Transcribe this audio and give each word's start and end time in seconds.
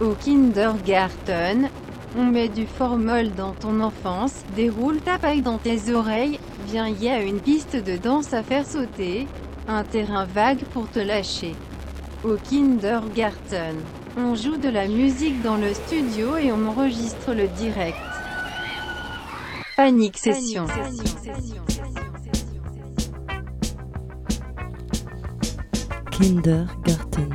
Au 0.00 0.14
kindergarten, 0.14 1.70
on 2.16 2.24
met 2.24 2.48
du 2.48 2.66
formol 2.66 3.30
dans 3.36 3.52
ton 3.52 3.80
enfance, 3.80 4.42
déroule 4.56 5.00
ta 5.00 5.18
paille 5.18 5.40
dans 5.40 5.58
tes 5.58 5.92
oreilles, 5.92 6.40
viens 6.66 6.88
y 6.88 7.08
a 7.08 7.22
une 7.22 7.40
piste 7.40 7.76
de 7.76 7.96
danse 7.96 8.34
à 8.34 8.42
faire 8.42 8.66
sauter, 8.66 9.28
un 9.68 9.84
terrain 9.84 10.24
vague 10.24 10.64
pour 10.72 10.90
te 10.90 10.98
lâcher. 10.98 11.54
Au 12.24 12.36
kindergarten, 12.36 13.76
on 14.16 14.34
joue 14.34 14.56
de 14.56 14.68
la 14.68 14.88
musique 14.88 15.40
dans 15.42 15.56
le 15.56 15.72
studio 15.72 16.36
et 16.38 16.50
on 16.50 16.66
enregistre 16.66 17.32
le 17.32 17.46
direct. 17.46 17.96
Panique 19.76 20.18
session. 20.18 20.66
Kindergarten. 26.10 27.33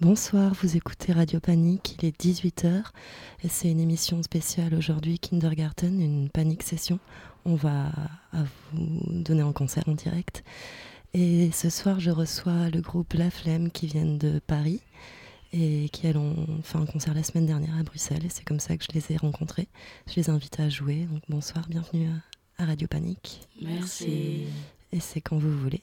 Bonsoir, 0.00 0.52
vous 0.62 0.76
écoutez 0.76 1.12
Radio 1.12 1.40
Panique, 1.40 1.96
il 1.98 2.06
est 2.06 2.20
18h 2.20 2.84
et 3.42 3.48
c'est 3.48 3.68
une 3.68 3.80
émission 3.80 4.22
spéciale 4.22 4.74
aujourd'hui, 4.74 5.18
Kindergarten, 5.18 6.00
une 6.00 6.28
panique 6.30 6.62
session. 6.62 7.00
On 7.44 7.56
va 7.56 7.90
vous 8.32 9.22
donner 9.22 9.42
en 9.42 9.52
concert 9.52 9.88
en 9.88 9.94
direct. 9.94 10.44
Et 11.14 11.50
ce 11.52 11.68
soir, 11.68 11.98
je 11.98 12.12
reçois 12.12 12.70
le 12.72 12.80
groupe 12.80 13.14
La 13.14 13.30
Flemme 13.30 13.72
qui 13.72 13.88
viennent 13.88 14.18
de 14.18 14.38
Paris 14.38 14.82
et 15.52 15.88
qui 15.90 16.06
ont 16.08 16.62
fait 16.62 16.78
un 16.78 16.86
concert 16.86 17.14
la 17.14 17.22
semaine 17.22 17.46
dernière 17.46 17.76
à 17.78 17.82
Bruxelles 17.82 18.24
et 18.24 18.28
c'est 18.28 18.44
comme 18.44 18.60
ça 18.60 18.76
que 18.76 18.84
je 18.84 18.92
les 18.94 19.12
ai 19.14 19.16
rencontrés. 19.16 19.68
Je 20.06 20.14
les 20.16 20.30
invite 20.30 20.60
à 20.60 20.68
jouer, 20.68 21.06
donc 21.10 21.22
bonsoir, 21.28 21.66
bienvenue 21.68 22.08
à, 22.58 22.62
à 22.62 22.66
Radio 22.66 22.86
Panique. 22.88 23.40
Merci. 23.60 24.44
Et 24.92 25.00
c'est 25.00 25.20
quand 25.20 25.38
vous 25.38 25.56
voulez. 25.58 25.82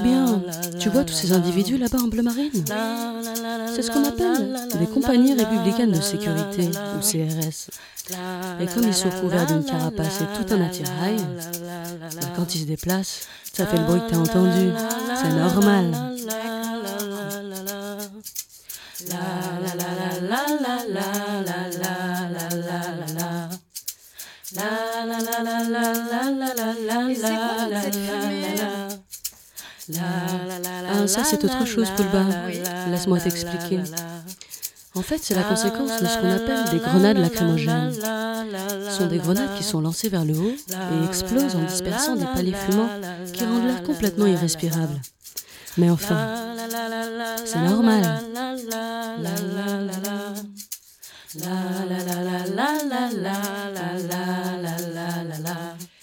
Eh 0.00 0.02
bien, 0.02 0.42
tu 0.78 0.88
vois 0.88 1.04
tous 1.04 1.12
ces 1.12 1.32
individus 1.32 1.76
là-bas 1.76 1.98
en 1.98 2.08
bleu 2.08 2.22
marine 2.22 2.64
C'est 3.74 3.82
ce 3.82 3.90
qu'on 3.90 4.04
appelle 4.04 4.56
des 4.78 4.86
compagnies 4.86 5.34
républicaines 5.34 5.92
de 5.92 6.00
sécurité, 6.00 6.70
ou 6.96 7.00
CRS. 7.00 7.68
Et 8.60 8.66
comme 8.66 8.84
ils 8.84 8.94
sont 8.94 9.10
couverts 9.10 9.46
d'une 9.46 9.64
carapace 9.64 10.22
et 10.22 10.24
tout 10.38 10.54
un 10.54 10.62
attirail, 10.62 11.16
bah, 11.16 12.26
quand 12.34 12.54
ils 12.54 12.62
se 12.62 12.66
déplacent, 12.66 13.28
ça 13.52 13.66
fait 13.66 13.76
le 13.76 13.84
bruit 13.84 14.00
que 14.00 14.10
t'as 14.10 14.16
entendu. 14.16 14.70
C'est 15.16 15.32
normal. 15.34 15.92
Ah, 29.98 31.06
ça, 31.06 31.24
c'est 31.24 31.44
autre 31.44 31.66
chose, 31.66 31.88
Poulba. 31.96 32.24
Laisse-moi 32.88 33.20
t'expliquer. 33.20 33.80
En 34.94 35.02
fait, 35.02 35.18
c'est 35.22 35.34
la 35.34 35.44
conséquence 35.44 36.00
de 36.00 36.06
ce 36.06 36.18
qu'on 36.18 36.30
appelle 36.30 36.64
des 36.72 36.78
grenades 36.78 37.18
lacrymogènes. 37.18 37.92
Ce 37.92 38.96
sont 38.96 39.06
des 39.06 39.18
grenades 39.18 39.54
qui 39.56 39.62
sont 39.62 39.80
lancées 39.80 40.08
vers 40.08 40.24
le 40.24 40.36
haut 40.36 40.52
et 40.52 41.04
explosent 41.06 41.54
en 41.54 41.62
dispersant 41.62 42.16
des 42.16 42.26
palais 42.26 42.52
fumants 42.52 42.90
qui 43.32 43.44
rendent 43.44 43.66
l'air 43.66 43.82
complètement 43.84 44.26
irrespirable. 44.26 45.00
Mais 45.78 45.90
enfin, 45.90 46.56
c'est 47.44 47.60
normal. 47.60 48.02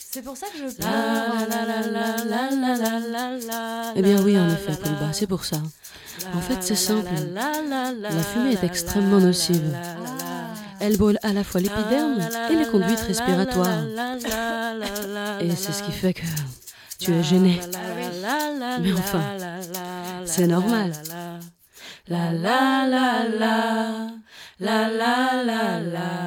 C'est 0.09 0.21
pour 0.21 0.37
ça 0.37 0.47
que 0.47 0.57
je 0.57 0.73
pleure. 0.73 0.89
Eh 3.95 4.01
bien 4.01 4.21
oui, 4.21 4.39
en 4.39 4.47
effet, 4.47 4.71
Poulba, 4.81 5.11
c'est 5.11 5.27
pour 5.27 5.43
ça. 5.43 5.57
En 6.33 6.39
fait, 6.39 6.57
c'est 6.61 6.75
simple. 6.75 7.11
La 7.33 8.23
fumée 8.23 8.53
est 8.53 8.63
extrêmement 8.63 9.19
nocive. 9.19 9.75
Elle 10.79 10.97
brûle 10.97 11.19
à 11.23 11.33
la 11.33 11.43
fois 11.43 11.59
l'épiderme 11.59 12.19
et 12.49 12.55
les 12.55 12.65
conduites 12.67 13.01
respiratoires. 13.01 13.83
Et 15.41 15.55
c'est 15.55 15.73
ce 15.73 15.83
qui 15.83 15.91
fait 15.91 16.13
que 16.13 16.25
tu 16.99 17.11
es 17.13 17.23
gêné. 17.23 17.59
Mais 18.81 18.93
enfin, 18.93 19.21
c'est 20.25 20.47
normal. 20.47 20.93
La 22.07 22.31
la 22.31 22.87
la 22.87 23.27
la 23.27 24.07
la 24.59 24.87
la 24.89 25.43
la 25.43 25.43
la 25.43 25.79
la 25.81 26.26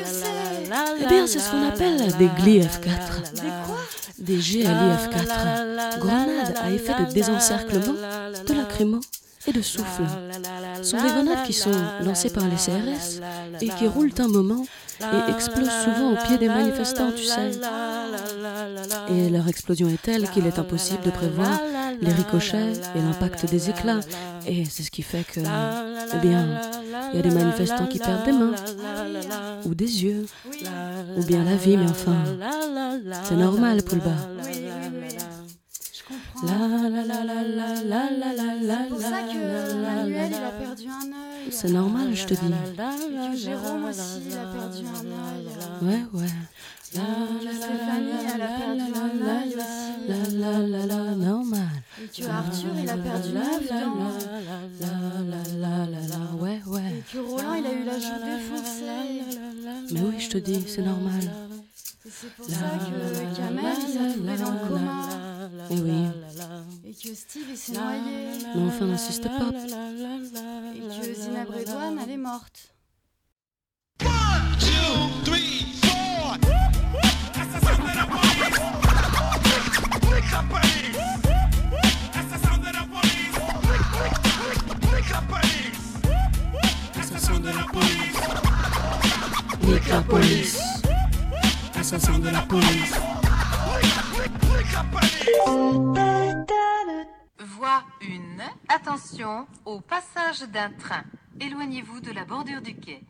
Eh 0.99 1.05
bien, 1.07 1.27
c'est 1.27 1.39
ce 1.39 1.51
qu'on 1.51 1.67
appelle 1.67 1.97
des 2.17 2.27
GLI 2.27 2.61
F4. 2.61 3.33
Des 3.35 3.41
quoi 3.65 3.77
Des 4.17 4.37
GLI 4.37 4.63
F4. 4.63 5.99
Grenades 5.99 6.55
à 6.61 6.71
effet 6.71 6.93
de 6.99 7.11
désencerclement, 7.11 7.93
de 8.47 8.53
lacrymo 8.53 8.99
et 9.47 9.51
de 9.51 9.61
souffle. 9.61 10.03
Ce 10.77 10.91
sont 10.91 11.01
des 11.01 11.09
grenades 11.09 11.43
qui 11.45 11.53
sont 11.53 11.71
lancées 12.03 12.29
par 12.29 12.45
les 12.45 12.55
CRS 12.55 13.21
et 13.61 13.69
qui 13.69 13.87
roulent 13.87 14.13
un 14.19 14.27
moment 14.27 14.65
et 15.01 15.31
explosent 15.31 15.69
souvent 15.83 16.13
au 16.13 16.15
pied 16.27 16.37
des 16.37 16.47
manifestants, 16.47 17.11
tu 17.11 17.23
sais. 17.23 17.51
Et 19.09 19.29
leur 19.29 19.47
explosion 19.47 19.89
est 19.89 20.01
telle 20.01 20.29
qu'il 20.29 20.45
est 20.45 20.59
impossible 20.59 21.03
de 21.03 21.11
prévoir 21.11 21.59
les 22.01 22.11
ricochets 22.11 22.73
et 22.95 22.99
l'impact 23.01 23.45
des 23.49 23.69
éclats. 23.69 23.99
Et 24.47 24.65
c'est 24.65 24.83
ce 24.83 24.91
qui 24.91 25.03
fait 25.03 25.23
que, 25.23 25.39
eh 25.39 26.17
bien, 26.17 26.61
il 27.13 27.17
y 27.17 27.19
a 27.19 27.21
des 27.21 27.31
manifestants 27.31 27.85
qui 27.87 27.99
perdent 27.99 28.25
des 28.25 28.31
mains, 28.31 28.55
ou 29.65 29.75
des 29.75 30.03
yeux, 30.03 30.25
ou 31.17 31.23
bien 31.23 31.43
la 31.43 31.55
vie, 31.55 31.77
mais 31.77 31.89
enfin, 31.89 32.17
c'est 33.23 33.35
normal, 33.35 33.83
Poulba. 33.83 34.15
Je 35.93 36.03
comprends. 36.07 36.47
La 36.47 36.89
la 36.89 37.03
la 37.03 37.23
la 37.23 37.43
la 37.43 37.69
la 37.83 38.01
la 38.09 38.33
la 38.33 38.55
la 38.61 38.77
C'est 38.83 38.89
pour 38.89 38.99
ça 39.01 39.21
que 39.21 39.41
Manuel, 39.81 40.31
il 40.31 40.35
a 40.35 40.51
perdu 40.51 40.87
un 40.87 41.07
œil. 41.07 41.51
C'est 41.51 41.69
normal, 41.69 42.15
je 42.15 42.25
te 42.25 42.33
dis. 42.33 42.39
Et 42.41 43.31
que 43.31 43.37
Jérôme 43.37 43.85
aussi, 43.85 44.21
il 44.27 44.33
a 44.33 44.45
perdu 44.51 44.83
un 44.87 45.05
œil. 45.05 45.45
Ouais, 45.81 46.19
ouais. 46.19 46.27
Que 46.93 46.97
Stéphanie, 47.55 48.19
elle 48.33 48.41
a 48.41 48.47
perdu 48.47 48.81
un 48.81 49.27
œil 49.27 49.55
aussi. 49.55 49.91
La 50.09 50.17
la 50.39 50.53
la 50.67 50.85
la, 50.85 51.15
normal. 51.15 51.69
Et 52.03 52.07
que 52.07 52.27
Arthur, 52.27 52.71
il 52.81 52.89
a 52.89 52.97
perdu 52.97 53.33
la, 53.33 53.41
la, 53.69 53.85
la, 55.59 55.85
la, 55.85 56.17
ouais, 56.39 56.59
ouais. 56.65 56.81
Et 56.97 57.03
que 57.11 57.19
Roland, 57.19 57.53
il 57.53 57.65
a 57.67 57.73
eu 57.73 57.83
la 57.83 57.99
joue 57.99 58.19
défoncée. 58.25 59.21
Mais 59.91 59.99
oui, 60.01 60.19
je 60.19 60.29
te 60.29 60.37
dis, 60.39 60.65
c'est 60.67 60.81
normal. 60.81 61.21
Et 62.03 62.09
c'est 62.09 62.31
pour 62.31 62.45
ça 62.45 62.55
que 62.55 63.35
Kamel, 63.35 63.77
il 63.81 63.93
s'est 63.93 63.99
retrouvé 63.99 64.37
dans 64.37 64.51
le 64.51 64.57
coma. 64.67 65.09
Et 65.69 65.79
oui. 65.79 66.07
Et 66.85 66.93
que 66.93 67.13
Steve, 67.13 67.45
il 67.51 67.57
s'est 67.57 67.73
noyé. 67.73 68.29
Mais 68.55 68.63
enfin, 68.63 68.85
n'insiste 68.85 69.25
pas. 69.25 69.51
Et 70.75 70.79
que 70.79 71.13
Zina 71.13 71.45
Bredouane, 71.45 71.99
elle 72.03 72.09
est 72.09 72.17
morte. 72.17 72.73
One, 74.01 74.57
two, 74.59 75.23
three, 75.23 75.65
four. 75.83 76.37
That's 77.33 77.55
a 77.55 77.59
Wake 80.09 80.33
up, 80.33 80.51
ladies. 80.51 81.30
De 87.41 87.49
la 87.49 87.63
police. 87.63 88.19
Nique 89.63 89.87
la 89.89 90.01
police. 90.01 90.59
Assassin 91.75 92.19
de 92.19 92.29
la 92.29 92.41
police. 92.41 92.93
Voie 97.39 97.83
1. 98.01 98.75
Attention 98.75 99.47
au 99.65 99.79
passage 99.81 100.41
d'un 100.49 100.69
train. 100.71 101.03
Éloignez-vous 101.39 101.99
de 102.01 102.11
la 102.11 102.25
bordure 102.25 102.61
du 102.61 102.75
quai. 102.75 103.01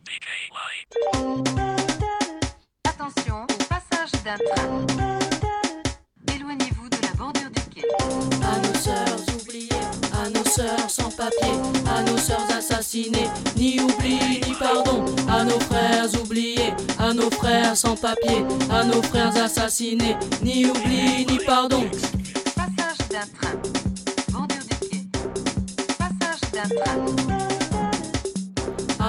Attention 2.88 3.44
au 3.44 3.64
passage 3.66 4.12
d'un 4.24 4.38
train. 4.38 4.86
Éloignez-vous 6.34 6.90
de 6.90 6.98
la 7.02 7.14
bordure 7.18 7.50
du 7.52 7.62
quai. 7.74 7.84
À 8.44 8.58
nos 8.60 8.74
sœurs 8.76 9.20
oubliées, 9.42 9.71
à 10.22 10.30
nos 10.30 10.46
sœurs 10.46 10.90
sans 10.90 11.10
papier, 11.10 11.52
à 11.90 12.04
nos 12.04 12.18
sœurs 12.18 12.48
assassinées, 12.56 13.28
ni 13.58 13.80
oubli 13.80 14.40
ni 14.46 14.54
pardon, 14.60 15.06
à 15.28 15.44
nos 15.44 15.60
frères 15.62 16.10
oubliés, 16.22 16.74
à 17.00 17.14
nos 17.14 17.32
frères 17.32 17.76
sans 17.76 17.96
papier, 17.96 18.46
à 18.72 18.84
nos 18.84 19.02
frères 19.02 19.36
assassinés, 19.44 20.16
ni 20.44 20.66
oubli 20.66 21.26
ni 21.26 21.40
pardon. 21.46 21.84
Passage 22.56 23.08
d'un 23.10 23.28
train. 23.40 23.58
Bordure 24.32 24.58
du 24.70 24.90
quai. 24.90 25.02
Passage 25.98 26.52
d'un 26.54 26.76
train. 26.76 27.51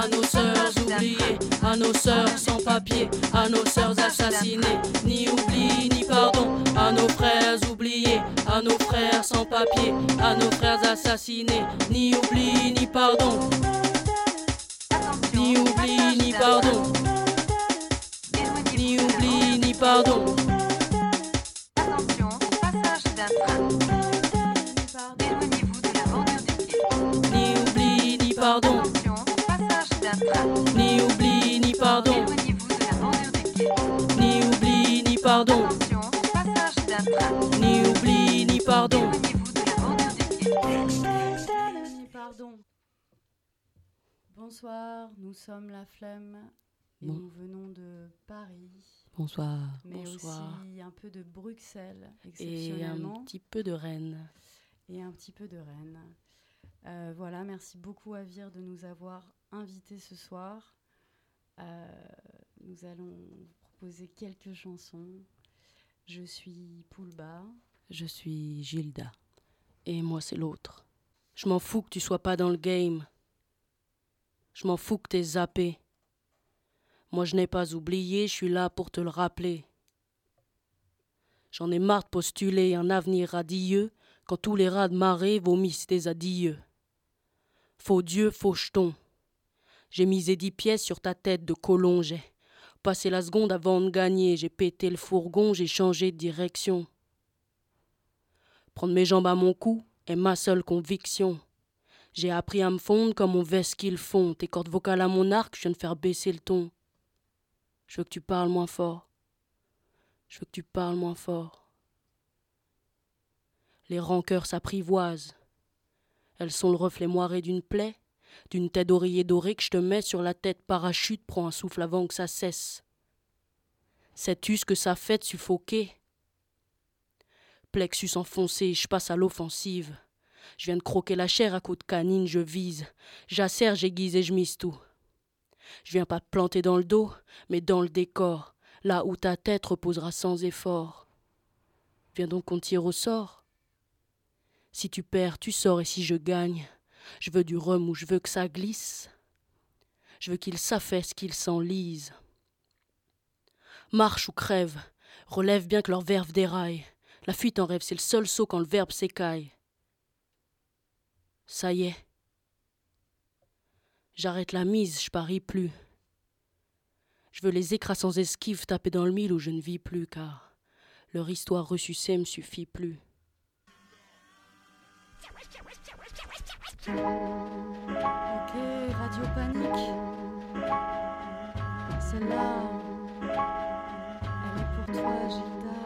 À 0.03 0.09
nos 0.09 0.25
sœurs 0.25 0.73
oubliées, 0.85 1.39
à 1.63 1.77
nos 1.77 1.95
sœurs 1.95 2.37
sans 2.37 2.57
papier, 2.65 3.09
à 3.33 3.49
nos 3.49 3.65
sœurs 3.65 3.95
assassinées, 4.05 4.81
ni 5.05 5.29
oubli 5.29 5.89
ni 5.91 6.05
pardon, 6.05 6.59
à 6.77 6.91
nos 6.91 7.09
frères 7.11 7.59
oubliés, 7.71 8.21
à 8.53 8.61
nos 8.61 8.77
frères 8.81 9.25
sans 9.25 9.45
papier, 9.45 9.95
à 10.21 10.35
nos 10.35 10.51
frères 10.51 10.81
assassinés, 10.91 11.63
ni 11.89 12.17
oubli 12.17 12.73
ni 12.73 12.85
pardon, 12.89 13.49
ni 15.35 15.57
oubli 15.59 16.17
ni 16.19 16.33
pardon, 16.33 16.83
ni 18.77 18.99
oubli 18.99 19.59
ni 19.61 19.73
pardon, 19.73 20.25
ni 30.77 31.01
oubli 31.03 31.61
ni 31.61 31.73
pardon, 31.79 32.25
ni 34.19 34.43
oubli 34.47 35.03
ni 35.03 35.17
pardon, 35.19 35.69
ni 37.61 37.81
oubli 37.89 38.45
ni 38.47 38.59
pardon. 38.61 39.11
Bonsoir, 44.37 45.11
nous 45.19 45.33
sommes 45.35 45.71
La 45.71 45.85
Flemme 45.87 46.37
et 47.01 47.07
Bon. 47.07 47.15
nous 47.15 47.29
venons 47.31 47.69
de 47.69 48.09
Paris, 48.27 48.71
Bonsoir, 49.17 49.59
mais 49.85 50.05
bonsoir. 50.05 50.61
aussi 50.65 50.81
un 50.81 50.91
peu 50.91 51.11
de 51.11 51.23
Bruxelles, 51.23 52.13
Et 52.25 52.27
un 52.27 52.31
exceptionnellement, 52.31 53.25
petit 53.25 53.41
peu 53.41 53.63
de 53.63 53.73
Rennes. 53.73 54.29
et 54.89 55.03
un 55.03 55.11
petit 55.13 55.33
peu 55.33 55.49
de 55.49 55.57
Rennes. 55.59 55.99
Euh, 56.87 57.13
voilà, 57.17 57.45
merci 57.45 57.77
beaucoup 57.79 58.15
à 58.15 58.23
Vire 58.23 58.51
de 58.51 58.61
nous 58.61 58.85
avoir 58.85 59.33
invités 59.53 59.99
ce 59.99 60.17
soir. 60.17 60.75
Euh, 61.59 61.87
nous 62.63 62.85
allons 62.85 63.11
vous 63.11 63.49
proposer 63.61 64.09
quelques 64.09 64.55
chansons. 64.55 65.23
Je 66.07 66.23
suis 66.23 66.85
Poulba. 66.91 67.45
Je 67.91 68.07
suis 68.07 68.63
Gilda. 68.65 69.13
Et 69.87 70.03
moi, 70.03 70.21
c'est 70.21 70.37
l'autre. 70.37 70.87
Je 71.35 71.49
m'en 71.49 71.59
fous 71.59 71.83
que 71.83 71.91
tu 71.91 72.01
sois 72.01 72.23
pas 72.23 72.37
dans 72.37 72.51
le 72.51 72.57
game. 72.57 73.07
Je 74.55 74.67
m'en 74.67 74.77
fous 74.77 74.99
que 74.99 75.09
t'aies 75.09 75.23
zappé. 75.23 75.79
Moi, 77.11 77.25
je 77.25 77.37
n'ai 77.37 77.47
pas 77.47 77.75
oublié, 77.75 78.27
je 78.27 78.33
suis 78.33 78.49
là 78.49 78.71
pour 78.71 78.91
te 78.91 79.01
le 79.01 79.11
rappeler. 79.11 79.65
J'en 81.51 81.71
ai 81.71 81.79
marre 81.79 82.05
de 82.05 82.09
postuler 82.09 82.75
un 82.75 82.89
avenir 82.89 83.31
radieux 83.31 83.93
quand 84.25 84.39
tous 84.39 84.57
les 84.57 84.69
rats 84.69 84.89
de 84.89 84.97
marée 84.97 85.39
vomissent 85.39 85.87
des 85.87 86.09
adieux. 86.09 86.59
Faux 87.77 88.01
Dieu, 88.01 88.31
faux 88.31 88.55
jeton. 88.55 88.95
J'ai 89.93 90.07
misé 90.07 90.37
dix 90.37 90.51
pièces 90.51 90.83
sur 90.83 91.01
ta 91.03 91.15
tête 91.15 91.45
de 91.45 91.53
colon, 91.53 92.01
j'ai 92.01 92.23
passé 92.83 93.11
la 93.11 93.21
seconde 93.21 93.53
avant 93.53 93.79
de 93.79 93.91
gagner, 93.91 94.39
j'ai 94.39 94.49
pété 94.49 94.89
le 94.89 94.97
fourgon, 94.97 95.53
j'ai 95.53 95.67
changé 95.67 96.11
de 96.11 96.17
direction. 96.17 96.87
Prendre 98.75 98.95
mes 98.95 99.05
jambes 99.05 99.27
à 99.27 99.35
mon 99.35 99.53
cou 99.53 99.85
est 100.07 100.17
ma 100.17 100.35
seule 100.35 100.65
conviction. 100.65 101.39
J'ai 102.15 102.31
appris 102.31 102.63
à 102.63 102.71
me 102.71 102.79
fondre 102.79 103.15
comme 103.15 103.37
on 103.37 103.43
veste 103.43 103.75
qu'ils 103.75 103.99
font. 103.99 104.33
Tes 104.33 104.49
cordes 104.49 104.71
vocales 104.71 105.03
à 105.03 105.09
mon 105.09 105.31
arc, 105.31 105.57
je 105.57 105.61
viens 105.61 105.71
de 105.73 105.77
faire 105.77 105.95
baisser 105.95 106.33
le 106.33 106.41
ton. 106.41 106.71
Je 107.87 107.99
veux 107.99 108.05
que 108.05 108.09
tu 108.09 108.23
parles 108.23 108.49
moins 108.49 108.67
fort. 108.67 109.11
Je 110.29 110.39
veux 110.41 110.47
que 110.47 110.53
tu 110.53 110.63
parles 110.63 110.97
moins 110.97 111.15
fort. 111.15 111.69
Les 113.91 114.01
rancœurs 114.01 114.47
s'apprivoisent. 114.47 115.37
Elles 116.39 116.51
sont 116.51 116.71
le 116.71 116.77
reflet 116.77 117.07
moiré 117.07 117.43
d'une 117.43 117.61
plaie, 117.61 117.95
d'une 118.51 118.71
tête 118.71 118.89
d'oreiller 118.89 119.25
dorée 119.25 119.55
que 119.55 119.63
je 119.63 119.71
te 119.71 119.77
mets 119.77 120.03
sur 120.03 120.23
la 120.23 120.35
tête 120.35 120.63
parachute, 120.67 121.23
prends 121.27 121.47
un 121.47 121.51
souffle 121.51 121.83
avant 121.83 122.07
que 122.07 122.15
ça 122.15 122.27
cesse. 122.27 122.85
Sais-tu 124.15 124.57
ce 124.57 124.65
que 124.65 124.75
ça 124.75 124.95
fait 124.95 125.19
de 125.19 125.25
suffoquer? 125.25 125.93
Plexus 127.71 128.17
enfoncé, 128.17 128.75
je 128.75 128.87
passe 128.87 129.11
à 129.11 129.17
l'offensive. 129.17 129.97
Je 130.59 130.67
viens 130.67 130.77
de 130.77 130.83
croquer 130.83 131.17
la 131.17 131.27
chair 131.27 131.55
à 131.55 131.61
coups 131.61 131.79
de 131.79 131.85
canine, 131.85 132.27
je 132.27 132.41
vise. 132.41 132.87
J'assère, 133.29 133.75
j'aiguise 133.75 134.17
et 134.17 134.23
je 134.23 134.35
mise 134.35 134.59
tout. 134.59 134.79
Je 135.85 135.93
viens 135.93 136.05
pas 136.05 136.21
te 136.21 136.27
planter 136.31 136.61
dans 136.61 136.77
le 136.77 136.85
dos, 136.85 137.11
mais 137.49 137.61
dans 137.61 137.81
le 137.81 137.89
décor, 137.89 138.55
là 138.85 139.07
où 139.07 139.17
ta 139.17 139.37
tête 139.37 139.65
reposera 139.65 140.13
sans 140.13 140.45
effort. 140.45 141.07
Viens 142.15 142.29
donc 142.29 142.45
qu'on 142.45 142.61
tire 142.61 142.85
au 142.85 142.93
sort. 142.93 143.45
Si 144.73 144.91
tu 144.91 145.03
perds, 145.03 145.39
tu 145.39 145.53
sors, 145.53 145.81
et 145.81 145.85
si 145.85 146.03
je 146.05 146.15
gagne, 146.15 146.67
je 147.21 147.31
veux 147.31 147.45
du 147.45 147.57
rhum 147.57 147.89
où 147.89 147.95
je 147.95 148.07
veux 148.07 148.19
que 148.19 148.29
ça 148.29 148.49
glisse. 148.49 149.11
Je 150.21 150.31
veux 150.31 150.37
qu'il 150.37 150.59
s'affaisse, 150.59 151.15
qu'il 151.15 151.35
s'enlise. 151.35 152.13
Marche 153.93 154.29
ou 154.29 154.33
crève, 154.33 154.81
relève 155.27 155.67
bien 155.67 155.83
que 155.83 155.91
leur 155.91 156.03
verve 156.03 156.33
déraille. 156.33 156.85
La 157.27 157.33
fuite 157.33 157.59
en 157.59 157.67
rêve, 157.67 157.83
c'est 157.83 157.95
le 157.95 158.01
seul 158.01 158.27
saut 158.27 158.47
quand 158.47 158.59
le 158.59 158.67
verbe 158.67 158.93
s'écaille. 158.93 159.51
Ça 161.47 161.73
y 161.73 161.85
est. 161.85 162.07
J'arrête 164.15 164.53
la 164.53 164.65
mise, 164.65 165.03
je 165.03 165.11
parie 165.11 165.41
plus. 165.41 165.71
Je 167.33 167.43
veux 167.43 167.51
les 167.51 167.75
écras 167.75 167.95
sans 167.95 168.19
esquive 168.19 168.67
taper 168.67 168.91
dans 168.91 169.07
le 169.07 169.13
mille 169.13 169.33
où 169.33 169.39
je 169.39 169.51
ne 169.51 169.61
vis 169.61 169.79
plus, 169.79 170.07
car 170.07 170.55
leur 171.13 171.29
histoire 171.31 171.69
ressucée 171.69 172.19
me 172.19 172.25
suffit 172.25 172.67
plus. 172.67 172.99
Ok, 176.85 176.95
Radio 178.99 179.23
Panique. 179.37 179.87
Celle-là, 182.01 182.47
elle 183.23 184.59
est 184.61 184.71
pour 184.75 184.87
toi, 185.01 185.15
Gilda. 185.29 185.77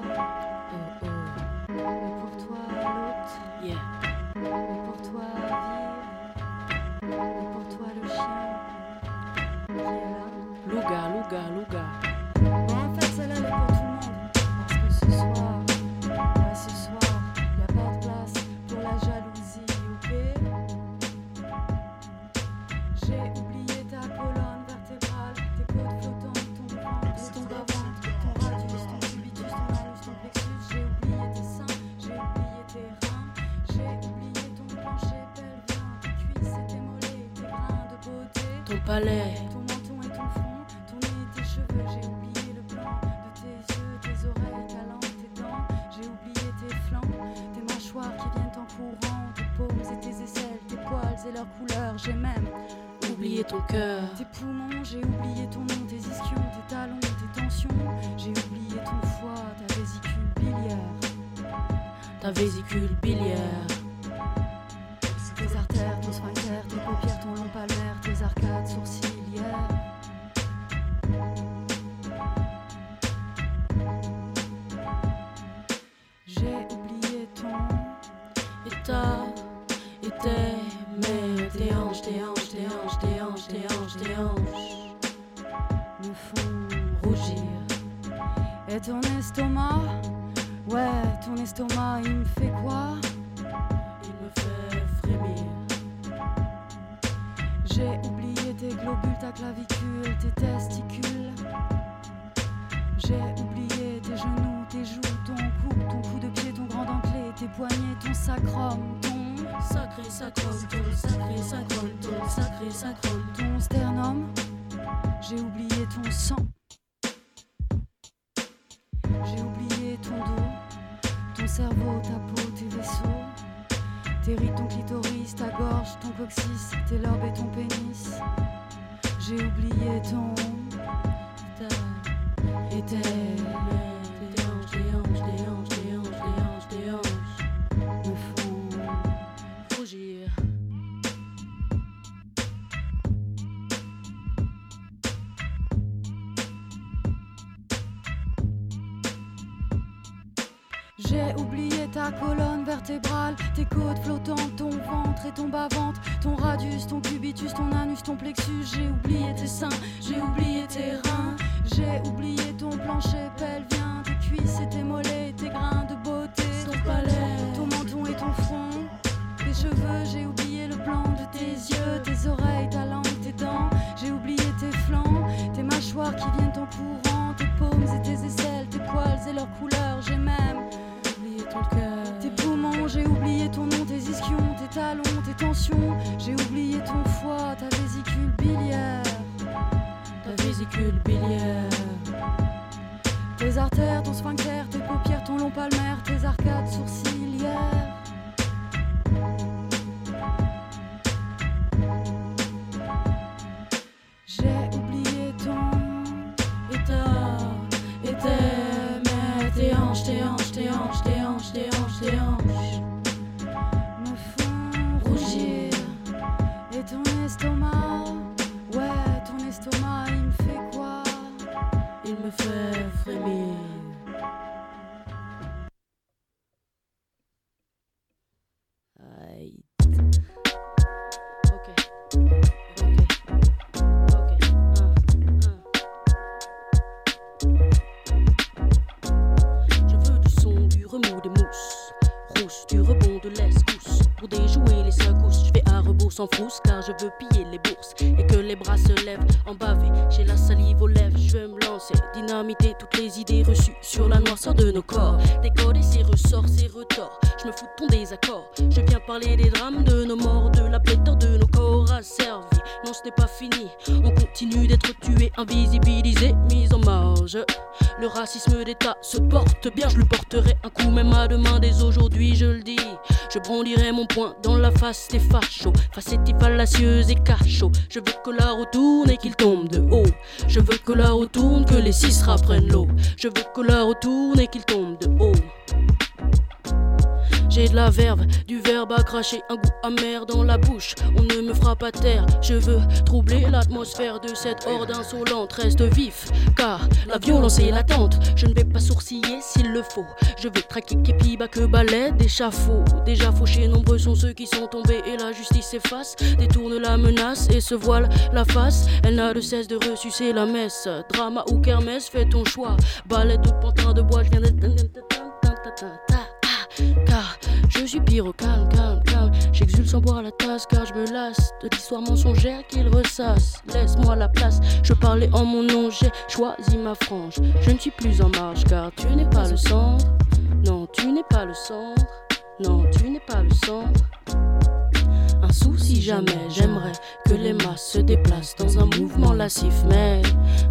Oh 0.72 0.78
oh, 1.02 1.86
pour 2.20 2.34
toi, 2.46 2.60
l'autre. 2.72 3.36
yeah. 3.62 3.82
Et 4.36 4.48
pour 4.86 4.98
toi, 5.02 5.26
Vire. 7.02 7.12
Et 7.12 7.46
pour 7.52 7.66
toi, 7.76 7.88
le 7.94 8.08
chien. 8.08 8.40
Qui 9.66 9.72
est 9.74 9.84
là? 9.84 10.24
Louga, 10.66 11.00
louga, 11.12 11.42
louga. 11.54 11.85
Ton 38.66 38.78
palais, 38.84 39.34
Ton 39.52 39.60
menton 39.60 40.02
et 40.02 40.08
ton 40.08 40.28
front, 40.30 40.66
ton 40.88 40.96
nez 41.00 41.14
et 41.22 41.36
tes 41.36 41.44
cheveux, 41.44 41.84
j'ai 41.88 42.08
oublié 42.08 42.52
le 42.52 42.62
blanc 42.74 43.00
de 43.00 43.40
tes 43.40 43.74
yeux, 43.74 43.98
tes 44.02 44.26
oreilles, 44.26 44.66
ta 44.66 44.82
langue, 44.88 45.00
tes 45.00 45.40
dents, 45.40 45.68
j'ai 45.92 46.08
oublié 46.08 46.50
tes 46.60 46.74
flancs, 46.88 47.00
tes 47.54 47.72
mâchoires 47.72 48.16
qui 48.16 48.28
viennent 48.34 48.50
en 48.56 48.66
courant, 48.74 49.22
tes 49.36 49.44
paumes 49.56 49.80
et 49.80 50.00
tes 50.00 50.22
aisselles, 50.22 50.58
tes 50.68 50.74
poils 50.74 51.16
et 51.28 51.32
leurs 51.32 51.46
couleurs, 51.56 51.96
j'ai 51.96 52.12
même 52.12 52.48
oubliez 53.12 53.44
ton 53.44 53.60
cœur. 53.62 54.02
tes 54.18 54.24
poumons, 54.24 54.82
j'ai 54.82 54.98
oublié 54.98 55.46
ton 55.48 55.60
nom, 55.60 55.86
tes 55.88 55.96
ischions, 55.96 56.46
tes 56.52 56.74
talons, 56.74 56.98
tes 57.00 57.40
tensions, 57.40 57.68
j'ai 58.16 58.30
oublié 58.30 58.76
ton 58.84 59.06
foie, 59.06 59.44
ta 59.64 59.74
vésicule 59.74 60.28
biliaire, 60.40 61.48
ta 62.20 62.30
vésicule 62.32 62.96
biliaire. 63.00 63.66
Tes 65.36 65.54
artères, 65.54 66.00
ton 66.00 66.12
sphincter, 66.12 66.62
tes 66.66 66.76
paupières, 66.76 67.20
ton 67.20 67.34
long 67.34 67.48
arcades 68.22 68.66
sourcilières. 68.66 69.68
J'ai 76.26 76.66
oublié 76.70 77.28
ton 77.34 77.56
état, 78.66 79.26
et 80.02 80.10
tes, 80.22 80.54
mais 80.96 81.48
tes 81.48 81.74
hanches, 81.74 82.02
tes 82.02 82.22
hanches, 82.22 82.48
tes 82.50 82.66
hanches, 82.66 82.98
tes 82.98 83.20
hanches, 83.22 83.46
tes 83.48 83.64
hanches, 83.74 83.96
tes 83.96 84.16
hanches 84.16 84.86
me 86.02 86.12
font 86.14 86.68
rougir. 87.02 87.42
Et 88.68 88.80
ton 88.80 89.00
estomac, 89.18 89.80
ouais, 90.68 91.02
ton 91.24 91.36
estomac, 91.36 92.00
il 92.04 92.16
me 92.16 92.24
fait 92.24 92.52
quoi? 92.62 92.96
Il 93.38 94.14
me 94.22 94.30
fait 94.34 94.86
frémir. 95.02 95.55
J'ai 97.76 98.08
oublié 98.08 98.54
tes 98.54 98.68
globules, 98.68 99.18
ta 99.20 99.30
clavicule, 99.32 100.16
tes 100.18 100.30
testicules. 100.40 101.34
J'ai 102.96 103.20
oublié 103.38 104.00
tes 104.00 104.16
genoux, 104.16 104.64
tes 104.70 104.82
joues, 104.82 105.00
ton 105.26 105.34
cou, 105.34 105.74
ton 105.90 106.00
coup 106.08 106.18
de 106.18 106.28
pied, 106.28 106.54
ton 106.54 106.64
grand 106.64 106.86
dentelé, 106.86 107.34
tes 107.38 107.48
poignets, 107.48 107.98
ton 108.02 108.14
sacrum, 108.14 108.80
ton 109.02 109.26
Sacré 109.60 110.04
sacrum, 110.08 110.52
ton 110.70 110.96
sacré 110.96 111.42
sacrum, 111.42 111.90
ton 112.00 112.28
sacré 112.28 112.70
sacrum. 112.70 113.22
ton 113.36 113.60
sternum. 113.60 114.26
J'ai 115.20 115.40
oublié 115.40 115.86
ton 115.94 116.10
sang. 116.10 116.36
J'ai 119.04 119.42
oublié 119.42 119.98
ton 119.98 120.16
dos, 120.16 120.42
ton 121.36 121.46
cerveau, 121.46 122.00
ta 122.02 122.42
peau, 122.42 122.50
tes 122.56 122.74
vaisseaux. 122.74 123.25
Tes 124.26 124.34
rides, 124.34 124.56
ton 124.56 124.66
clitoris, 124.66 125.36
ta 125.36 125.50
gorge, 125.50 125.96
ton 126.00 126.08
coccyx, 126.18 126.72
tes 126.88 126.98
lobes 126.98 127.22
et 127.24 127.32
ton 127.32 127.46
pénis. 127.46 128.18
J'ai 129.20 129.36
oublié 129.36 130.02
ton 130.02 130.34
Et 132.72 132.82
tes, 132.82 132.96
tes 132.96 134.42
hanches, 134.42 134.70
tes 134.72 134.78
hanches, 134.96 135.20
tes 135.22 135.48
hanches, 135.48 135.68
tes 135.68 135.94
hanches, 135.96 136.18
tes 136.18 136.34
hanches, 136.42 136.66
tes 136.68 136.90
hanches 136.90 137.44
me 138.04 138.14
font 138.34 138.68
rougir. 139.78 140.26
J'ai 150.98 151.28
oublié 151.40 151.75
ta 151.88 152.10
colonne 152.10 152.64
vertébrale, 152.64 153.34
tes 153.54 153.64
côtes 153.64 153.98
flottantes, 154.02 154.56
ton 154.56 154.70
ventre 154.70 155.26
et 155.26 155.32
ton 155.32 155.48
bas-ventre, 155.48 156.00
ton 156.20 156.34
radius, 156.34 156.86
ton 156.86 157.00
cubitus, 157.00 157.52
ton 157.54 157.70
anus, 157.72 158.02
ton 158.02 158.16
plexus. 158.16 158.64
J'ai 158.74 158.88
oublié 158.88 159.34
tes 159.34 159.46
seins, 159.46 159.68
j'ai 160.00 160.20
oublié 160.20 160.66
tes 160.66 160.92
reins, 161.08 161.36
j'ai 161.74 162.08
oublié 162.08 162.52
ton 162.58 162.70
plancher 162.70 163.30
pelvien, 163.36 164.02
tes 164.04 164.26
cuisses 164.26 164.60
et 164.62 164.68
tes 164.68 164.82
mollets, 164.82 165.34
tes 165.36 165.48
grains 165.48 165.86
de 165.88 165.94
beauté, 166.04 166.42
Ton 166.64 166.78
palais, 166.84 167.52
ton 167.54 167.66
menton 167.66 168.04
et 168.06 168.16
ton 168.16 168.32
front, 168.44 168.70
tes 169.38 169.54
cheveux, 169.54 170.04
j'ai 170.10 170.26
oublié 170.26 170.68
le 170.68 170.76
blanc 170.76 171.04
de 171.04 171.38
tes 171.38 171.52
yeux, 171.52 172.02
tes 172.02 172.28
oreilles, 172.28 172.68
ta 172.70 172.84
langue, 172.86 173.20
tes 173.22 173.32
dents, 173.32 173.70
j'ai 174.00 174.10
oublié 174.10 174.44
tes 174.58 174.72
flancs, 174.86 175.26
tes 175.54 175.62
mâchoires 175.62 176.14
qui 176.16 176.28
viennent 176.36 176.52
en 176.56 176.66
courant, 176.76 177.34
tes 177.36 177.46
paumes 177.58 177.84
et 177.84 178.02
tes 178.02 178.24
aisselles, 178.24 178.66
tes 178.70 178.78
poils 178.78 179.28
et 179.28 179.32
leurs 179.32 179.50
couleurs, 179.58 180.00
j'ai 180.02 180.16
même 180.16 180.36
tes 182.20 182.30
poumons, 182.30 182.88
j'ai 182.88 183.06
oublié 183.06 183.50
ton 183.50 183.64
nom, 183.64 183.84
tes 183.86 183.98
ischions, 183.98 184.54
tes 184.58 184.74
talons, 184.74 185.02
tes 185.24 185.34
tensions, 185.34 185.96
j'ai 186.18 186.34
oublié 186.34 186.78
ton 186.80 187.04
foie, 187.10 187.54
ta 187.56 187.68
vésicule 187.76 188.32
biliaire, 188.38 189.02
ta 190.24 190.42
vésicule 190.42 191.00
biliaire. 191.04 191.70
tes 193.38 193.58
artères, 193.58 194.02
ton 194.02 194.12
sphincter, 194.12 194.64
tes 194.70 194.78
paupières, 194.78 195.24
ton 195.24 195.36
long 195.38 195.50
palmaire, 195.50 196.02
tes 196.04 196.24
arcades 196.24 196.68
sourcilières. 196.68 197.52
J'ai 204.26 204.76
oublié 204.76 205.34
ton 205.44 206.74
état, 206.74 207.38
et 208.04 208.55
estomac, 217.36 218.04
ouais, 218.72 219.22
ton 219.26 219.46
estomac, 219.46 220.06
il 220.08 220.22
me 220.22 220.30
fait 220.32 220.76
quoi? 220.76 221.02
Il 222.04 222.12
me 222.12 222.30
fait 222.30 222.86
frémir. 223.02 223.75
Frousse 246.24 246.60
car 246.64 246.80
je 246.80 246.92
veux 246.92 247.10
piller 247.18 247.44
les 247.50 247.58
bourses. 247.58 247.92
Et 248.00 248.26
que 248.26 248.36
les 248.36 248.56
bras 248.56 248.78
se 248.78 249.04
lèvent 249.04 249.26
en 249.44 249.54
bavé. 249.54 249.88
J'ai 250.08 250.24
la 250.24 250.36
salive 250.36 250.80
aux 250.80 250.86
lèvres, 250.86 251.18
je 251.18 251.36
vais 251.36 251.48
me 251.48 251.60
lancer. 251.66 251.94
Dynamiter 252.14 252.74
toutes 252.78 252.96
les 252.96 253.20
idées 253.20 253.42
reçues 253.42 253.76
sur 253.82 254.08
la 254.08 254.18
noirceur 254.20 254.54
de 254.54 254.70
nos 254.70 254.82
corps. 254.82 255.18
Décoder 255.42 255.82
ses 255.82 256.02
ressorts, 256.02 256.48
ses 256.48 256.68
retors. 256.68 257.20
Je 257.38 257.46
me 257.46 257.52
fous 257.52 257.66
de 257.66 257.76
ton 257.76 257.86
désaccord. 257.88 258.50
Je 258.58 258.80
viens 258.80 259.00
parler 259.06 259.36
des 259.36 259.50
drames 259.50 259.84
de 259.84 260.04
nos 260.04 260.16
morts, 260.16 260.50
de 260.50 260.62
la 260.62 260.80
pléthore 260.80 261.16
de 261.16 261.36
nos 261.36 261.46
corps 261.48 261.92
asservis. 261.92 262.60
Non, 262.84 262.92
ce 262.92 263.04
n'est 263.04 263.10
pas 263.10 263.26
fini. 263.26 263.68
On 263.88 264.10
continue 264.10 264.66
d'être 264.66 264.92
tués, 265.00 265.32
invisibilisés, 265.36 266.34
mis 266.50 266.72
en 266.72 266.78
marge. 266.78 267.38
Le 267.98 268.06
racisme 268.06 268.62
d'État 268.64 268.96
se 269.02 269.18
porte 269.18 269.74
bien, 269.74 269.88
je 269.88 269.98
le 269.98 270.04
porterai 270.04 270.54
un 270.62 270.70
coup 270.70 270.90
même 270.90 271.12
à 271.12 271.26
demain 271.28 271.58
dès 271.58 271.82
aujourd'hui, 271.82 272.36
je 272.36 272.46
le 272.46 272.62
dis. 272.62 272.76
Je 273.32 273.38
brandirai 273.38 273.92
mon 273.92 274.06
poing 274.06 274.34
dans 274.42 274.56
la 274.56 274.70
face 274.70 275.08
des 275.10 275.18
fachos, 275.18 275.72
facettes 276.06 276.40
fallacieuses 276.40 277.10
et 277.10 277.16
cachots. 277.16 277.72
Je 277.90 277.98
veux 277.98 278.14
que 278.24 278.30
la 278.30 278.52
retourne 278.52 279.10
et 279.10 279.16
qu'il 279.16 279.34
tombe 279.34 279.68
de 279.68 279.80
haut. 279.90 280.06
Je 280.48 280.60
veux 280.60 280.78
que 280.78 280.92
la 280.92 281.10
retourne, 281.10 281.64
que 281.64 281.74
les 281.74 281.92
six 281.92 282.22
reprennent 282.22 282.68
l'eau. 282.68 282.86
Je 283.16 283.28
veux 283.28 283.44
que 283.54 283.60
la 283.60 283.82
retourne 283.82 284.38
et 284.38 284.46
qu'il 284.46 284.64
tombe 284.64 284.98
de 284.98 285.08
haut. 285.22 285.32
J'ai 287.56 287.68
de 287.68 287.74
la 287.74 287.88
verve, 287.88 288.26
du 288.46 288.60
verbe 288.60 288.92
à 288.92 289.02
cracher, 289.02 289.40
un 289.48 289.54
goût 289.54 289.70
amer 289.82 290.26
dans 290.26 290.42
la 290.42 290.58
bouche. 290.58 290.94
On 291.16 291.22
ne 291.22 291.40
me 291.40 291.54
fera 291.54 291.74
pas 291.74 291.90
taire, 291.90 292.26
je 292.42 292.52
veux 292.52 292.80
troubler 293.06 293.46
l'atmosphère 293.50 294.20
de 294.20 294.34
cette 294.34 294.66
horde 294.66 294.90
insolente. 294.90 295.54
Reste 295.54 295.80
vif, 295.80 296.26
car 296.54 296.86
la 297.08 297.16
violence 297.16 297.58
est 297.58 297.70
latente. 297.70 298.18
Je 298.36 298.44
ne 298.44 298.52
vais 298.52 298.66
pas 298.66 298.78
sourciller 298.78 299.40
s'il 299.40 299.72
le 299.72 299.82
faut. 299.82 300.04
Je 300.36 300.48
vais 300.48 300.60
traquer 300.60 300.96
képi, 301.02 301.38
bas 301.38 301.48
que 301.48 301.64
balai 301.64 302.12
d'échafaud. 302.12 302.84
Déjà 303.06 303.32
fauchés, 303.32 303.68
nombreux 303.68 303.96
sont 303.96 304.14
ceux 304.14 304.34
qui 304.34 304.46
sont 304.46 304.66
tombés 304.66 305.00
et 305.06 305.16
la 305.16 305.32
justice 305.32 305.68
s'efface. 305.68 306.14
Détourne 306.38 306.76
la 306.76 306.98
menace 306.98 307.48
et 307.48 307.62
se 307.62 307.74
voile 307.74 308.10
la 308.34 308.44
face. 308.44 308.86
Elle 309.02 309.14
n'a 309.14 309.32
de 309.32 309.40
cesse 309.40 309.66
de 309.66 309.76
ressucer 309.90 310.34
la 310.34 310.44
messe. 310.44 310.86
Drama 311.10 311.42
ou 311.50 311.58
kermesse, 311.62 312.10
fais 312.10 312.28
ton 312.28 312.44
choix. 312.44 312.76
Ballet 313.06 313.38
de 313.38 313.50
pantin 313.62 313.94
de 313.94 314.02
bois, 314.02 314.24
je 314.24 314.28
viens 314.28 314.40
de. 314.42 314.50
Car 317.06 317.38
je 317.68 317.84
suis 317.84 318.00
pire 318.00 318.26
au 318.26 318.32
calme, 318.32 318.68
calme, 318.68 319.02
calme. 319.04 319.32
J'exulte 319.52 319.88
sans 319.88 320.00
boire 320.00 320.22
la 320.22 320.30
tasse 320.30 320.66
car 320.66 320.84
je 320.86 320.94
me 320.94 321.06
lasse 321.12 321.52
de 321.62 321.68
l'histoire 321.72 322.02
mensongère 322.02 322.66
qu'il 322.68 322.88
ressasse. 322.88 323.62
Laisse-moi 323.72 324.16
la 324.16 324.28
place, 324.28 324.60
je 324.82 324.92
parlais 324.92 325.28
en 325.32 325.44
mon 325.44 325.62
nom, 325.62 325.90
j'ai 325.90 326.10
choisi 326.28 326.76
ma 326.76 326.94
frange. 326.94 327.34
Je 327.62 327.70
ne 327.70 327.78
suis 327.78 327.90
plus 327.90 328.20
en 328.20 328.28
marge 328.30 328.64
car 328.64 328.90
tu 328.96 329.06
n'es 329.08 329.28
pas 329.28 329.48
le 329.48 329.56
centre. 329.56 330.06
Non, 330.64 330.86
tu 330.92 331.12
n'es 331.12 331.24
pas 331.28 331.44
le 331.44 331.54
centre. 331.54 332.04
Non, 332.60 332.84
tu 332.90 333.10
n'es 333.10 333.20
pas 333.20 333.42
le 333.42 333.50
centre. 333.50 334.00
Un 335.42 335.52
souci 335.52 336.00
jamais, 336.00 336.48
j'aimerais 336.48 336.92
que 337.28 337.34
les 337.34 337.52
masses 337.52 337.92
se 337.92 337.98
déplacent 337.98 338.56
dans 338.56 338.78
un 338.78 338.86
mouvement 338.98 339.32
lascif, 339.32 339.84
mais 339.88 340.22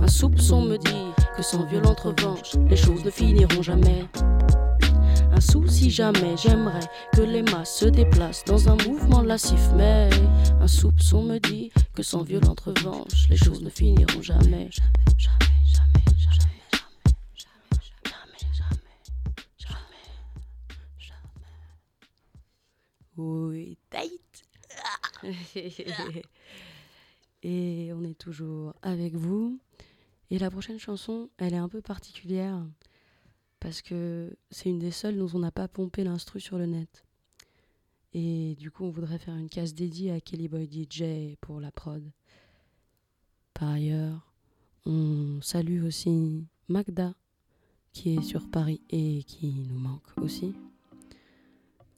un 0.01 0.07
soupçon 0.07 0.61
me 0.61 0.77
dit 0.77 1.11
que 1.37 1.43
sans 1.43 1.63
violente 1.65 1.99
revanche, 1.99 2.53
les 2.67 2.75
choses 2.75 3.05
ne 3.05 3.11
finiront 3.11 3.61
jamais 3.61 4.05
un 5.35 5.41
sou 5.41 5.67
si 5.67 5.89
jamais 5.89 6.37
j'aimerais 6.37 6.87
que 7.13 7.21
les 7.21 7.43
masses 7.43 7.79
se 7.79 7.85
déplacent 7.85 8.45
dans 8.45 8.69
un 8.69 8.77
mouvement 8.87 9.21
lascif. 9.21 9.59
Mais 9.75 10.09
un 10.61 10.67
soupçon 10.67 11.23
me 11.23 11.39
dit 11.39 11.71
que 11.93 12.03
sans 12.03 12.23
violente 12.23 12.61
revanche, 12.61 13.27
les 13.29 13.35
choses 13.35 13.61
ne 13.61 13.69
finiront 13.69 14.21
jamais. 14.21 14.69
Jamais, 15.17 15.43
jamais. 15.67 16.05
Oui, 23.17 23.77
tight. 23.89 24.45
Et 27.43 27.91
on 27.93 28.03
est 28.03 28.17
toujours 28.17 28.73
avec 28.81 29.15
vous. 29.15 29.59
Et 30.31 30.39
la 30.39 30.49
prochaine 30.49 30.79
chanson, 30.79 31.29
elle 31.37 31.53
est 31.53 31.57
un 31.57 31.69
peu 31.69 31.81
particulière 31.81 32.61
parce 33.59 33.81
que 33.81 34.35
c'est 34.51 34.69
une 34.69 34.79
des 34.79 34.91
seules 34.91 35.17
dont 35.17 35.29
on 35.33 35.39
n'a 35.39 35.51
pas 35.51 35.67
pompé 35.67 36.03
l'instru 36.03 36.39
sur 36.39 36.57
le 36.57 36.65
net. 36.65 37.05
Et 38.13 38.55
du 38.59 38.71
coup, 38.71 38.85
on 38.85 38.91
voudrait 38.91 39.19
faire 39.19 39.35
une 39.35 39.49
case 39.49 39.73
dédiée 39.73 40.11
à 40.11 40.21
Kelly 40.21 40.47
Boy 40.47 40.69
DJ 40.71 41.35
pour 41.41 41.59
la 41.59 41.71
prod. 41.71 42.03
Par 43.53 43.69
ailleurs, 43.69 44.31
on 44.85 45.39
salue 45.41 45.83
aussi 45.83 46.45
Magda, 46.69 47.13
qui 47.91 48.15
est 48.15 48.21
sur 48.21 48.49
Paris 48.49 48.81
et 48.89 49.23
qui 49.23 49.53
nous 49.67 49.79
manque 49.79 50.17
aussi. 50.21 50.53